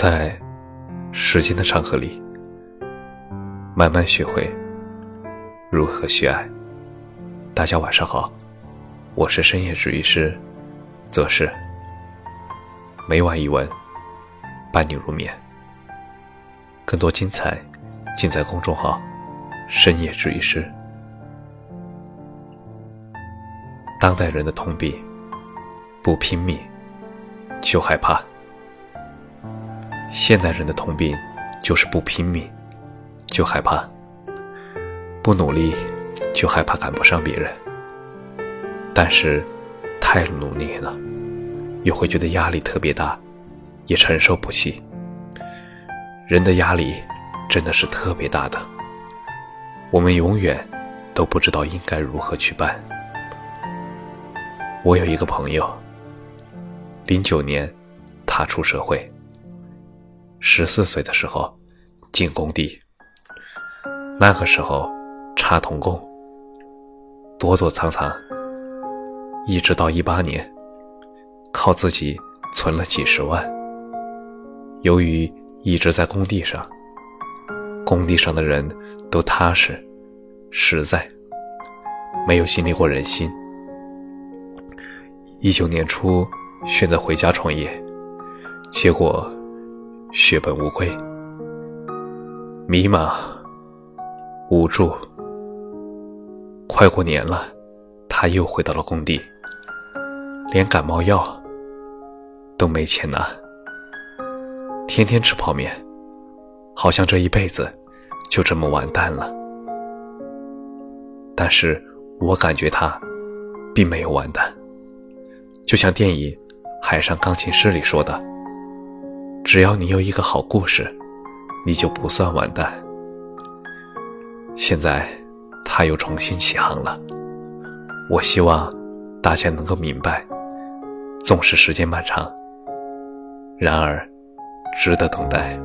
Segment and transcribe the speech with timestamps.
[0.00, 0.34] 在
[1.12, 2.22] 时间的长河里，
[3.76, 4.50] 慢慢学会
[5.70, 6.48] 如何去爱。
[7.52, 8.32] 大家晚上好，
[9.14, 10.34] 我是深夜治愈师
[11.10, 11.52] 则是
[13.06, 13.68] 每晚一文
[14.72, 15.30] 伴你入眠。
[16.86, 17.60] 更多精彩
[18.16, 18.98] 尽在公众号
[19.68, 20.66] “深夜治愈师”。
[24.00, 24.98] 当代人的通病，
[26.02, 26.58] 不拼命
[27.60, 28.18] 就害怕。
[30.10, 31.16] 现代人的通病
[31.62, 32.50] 就是不拼命，
[33.26, 33.88] 就害怕；
[35.22, 35.74] 不努力，
[36.34, 37.50] 就害怕赶不上别人。
[38.92, 39.44] 但是，
[40.00, 40.96] 太努力了，
[41.84, 43.18] 又会觉得压力特别大，
[43.86, 44.82] 也承受不起。
[46.26, 46.94] 人的压力
[47.48, 48.58] 真的是特别大的，
[49.90, 50.64] 我们永远
[51.12, 52.78] 都不知道应该如何去办。
[54.84, 55.68] 我有一个朋友，
[57.06, 57.72] 零九年
[58.24, 59.09] 踏出社会。
[60.42, 61.54] 十四岁的时候
[62.12, 62.80] 进工地，
[64.18, 64.90] 那个时候
[65.36, 66.02] 插铜工，
[67.38, 68.10] 躲躲藏藏，
[69.46, 70.50] 一直到一八年，
[71.52, 72.18] 靠自己
[72.54, 73.46] 存了几十万。
[74.80, 75.30] 由于
[75.62, 76.66] 一直在工地上，
[77.84, 78.66] 工地上的人
[79.10, 79.78] 都踏实、
[80.50, 81.06] 实在，
[82.26, 83.30] 没有经历过人心。
[85.38, 86.26] 一九年初
[86.66, 87.70] 选择回家创业，
[88.72, 89.30] 结果。
[90.12, 90.90] 血本无归，
[92.66, 93.12] 迷茫、
[94.50, 94.92] 无助。
[96.68, 97.46] 快过年了，
[98.08, 99.20] 他又回到了工地，
[100.52, 101.40] 连感冒药
[102.58, 103.24] 都没钱拿，
[104.88, 105.72] 天天吃泡面，
[106.74, 107.72] 好像这一辈子
[108.28, 109.32] 就这么完蛋了。
[111.36, 111.80] 但是
[112.18, 113.00] 我感觉他
[113.72, 114.52] 并没有完蛋，
[115.64, 116.30] 就像电影
[116.82, 118.29] 《海上钢琴师》里说的。
[119.42, 120.86] 只要你有一个好故事，
[121.66, 122.72] 你就不算完蛋。
[124.54, 125.08] 现在
[125.64, 127.00] 他又重新起航了，
[128.10, 128.72] 我希望
[129.22, 130.24] 大家能够明白，
[131.24, 132.30] 纵使时间漫长，
[133.58, 134.06] 然而
[134.80, 135.58] 值得等待。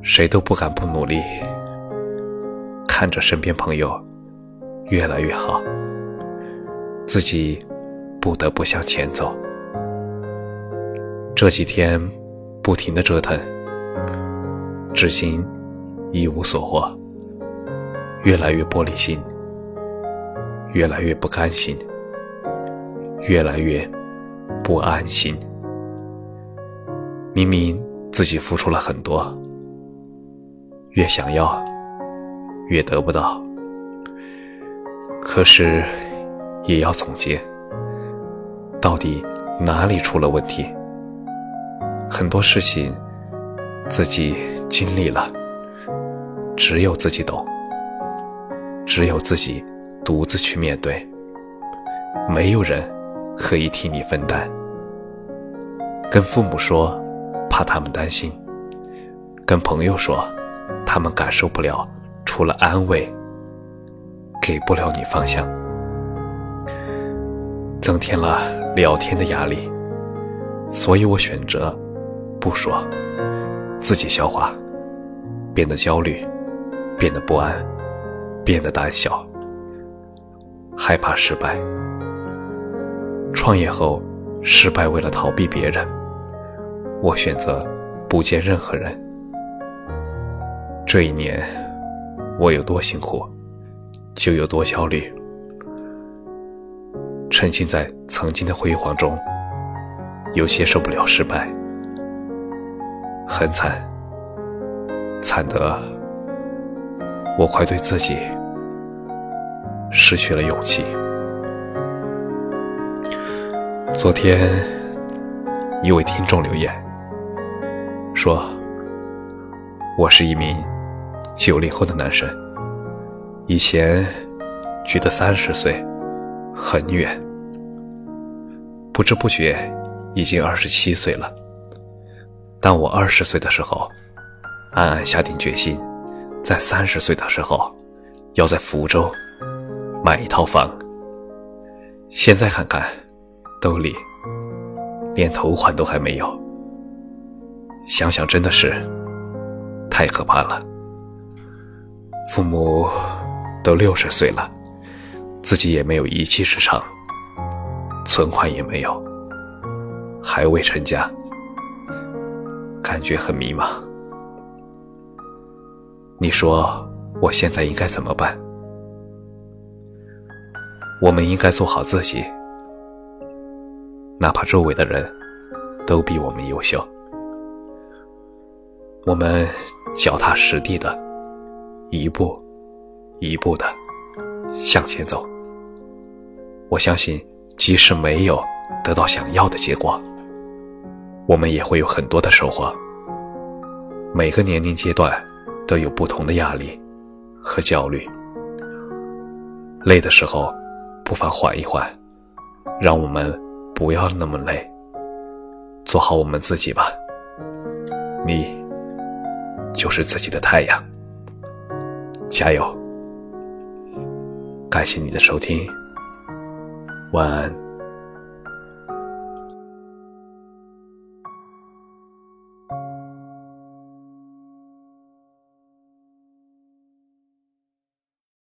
[0.00, 1.20] 谁都不敢不努力，
[2.88, 4.00] 看着身边朋友
[4.86, 5.60] 越来越好，
[7.06, 7.58] 自己
[8.20, 9.36] 不得不向前走。
[11.42, 12.00] 这几天
[12.62, 13.36] 不停的折腾，
[14.94, 15.44] 至今
[16.12, 16.88] 一无所获，
[18.22, 19.20] 越来越玻璃心，
[20.72, 21.76] 越来越不甘心，
[23.22, 23.84] 越来越
[24.62, 25.36] 不安心。
[27.34, 29.36] 明明自己付出了很多，
[30.90, 31.60] 越想要
[32.68, 33.42] 越得不到，
[35.20, 35.82] 可是
[36.66, 37.40] 也要总结，
[38.80, 39.24] 到底
[39.58, 40.72] 哪里出了问题？
[42.12, 42.94] 很多事情
[43.88, 44.36] 自己
[44.68, 45.32] 经历了，
[46.54, 47.42] 只有自己懂，
[48.84, 49.64] 只有自己
[50.04, 51.08] 独自去面对，
[52.28, 52.84] 没有人
[53.34, 54.46] 可以替你分担。
[56.10, 57.00] 跟父母说，
[57.48, 58.30] 怕他们担心；
[59.46, 60.22] 跟朋友说，
[60.84, 61.82] 他们感受不了，
[62.26, 63.10] 除了安慰，
[64.42, 65.48] 给不了你方向，
[67.80, 68.38] 增添了
[68.76, 69.72] 聊天的压力，
[70.68, 71.74] 所以我选择。
[72.42, 72.84] 不说，
[73.80, 74.52] 自己消化，
[75.54, 76.26] 变得焦虑，
[76.98, 77.54] 变得不安，
[78.44, 79.24] 变得胆小，
[80.76, 81.56] 害怕失败。
[83.32, 84.02] 创业后
[84.42, 85.86] 失败，为了逃避别人，
[87.00, 87.60] 我选择
[88.08, 89.00] 不见任何人。
[90.84, 91.46] 这一年，
[92.40, 93.24] 我有多辛苦，
[94.16, 95.14] 就有多焦虑。
[97.30, 99.16] 沉浸在曾经的辉煌中，
[100.34, 101.48] 有些受不了失败。
[103.34, 103.82] 很惨，
[105.22, 105.80] 惨得
[107.38, 108.18] 我快对自己
[109.90, 110.84] 失去了勇气。
[113.98, 114.50] 昨天，
[115.82, 116.70] 一位听众留言
[118.14, 118.44] 说
[119.96, 120.62] ：“我是一名
[121.34, 122.28] 九零后的男生，
[123.46, 124.06] 以前
[124.84, 125.82] 觉得三十岁
[126.54, 127.18] 很远，
[128.92, 129.56] 不知不觉
[130.12, 131.32] 已经二十七岁了。”
[132.62, 133.90] 当我二十岁的时候，
[134.70, 135.76] 暗暗下定决心，
[136.44, 137.74] 在三十岁的时候，
[138.34, 139.10] 要在福州
[140.04, 140.70] 买一套房。
[142.08, 142.86] 现在看看，
[143.60, 143.96] 兜里
[145.12, 146.40] 连头款都还没有。
[147.88, 148.72] 想想真的是
[149.90, 150.64] 太可怕了。
[152.32, 152.88] 父母
[153.64, 154.48] 都六十岁了，
[155.42, 156.80] 自己也没有一技之长，
[158.06, 159.04] 存款也没有，
[160.22, 161.10] 还未成家。
[162.92, 163.66] 感觉很迷茫。
[166.18, 166.86] 你说
[167.22, 168.38] 我现在应该怎么办？
[171.00, 172.22] 我们应该做好自己，
[174.20, 175.10] 哪怕周围的人
[175.86, 176.86] 都比我们优秀。
[179.06, 179.48] 我们
[179.96, 180.94] 脚踏实地的，
[181.88, 182.38] 一步
[183.20, 183.64] 一步的
[184.62, 185.26] 向前走。
[186.68, 187.24] 我相信，
[187.56, 188.38] 即使没有
[188.84, 189.98] 得到想要的结果，
[191.26, 192.72] 我们也会有很多的收获。
[194.14, 195.12] 每个年龄阶段
[195.66, 196.80] 都有不同的压力
[197.42, 198.08] 和焦虑，
[199.84, 200.52] 累的时候。
[201.04, 201.86] 不妨缓一缓，
[202.80, 203.38] 让我们
[203.74, 204.64] 不要那么累，
[205.84, 206.84] 做好我们自己吧。
[208.24, 208.56] 你
[209.74, 210.82] 就是自己的太阳，
[212.30, 212.64] 加油！
[214.70, 215.68] 感谢你的收听，
[217.12, 217.52] 晚安。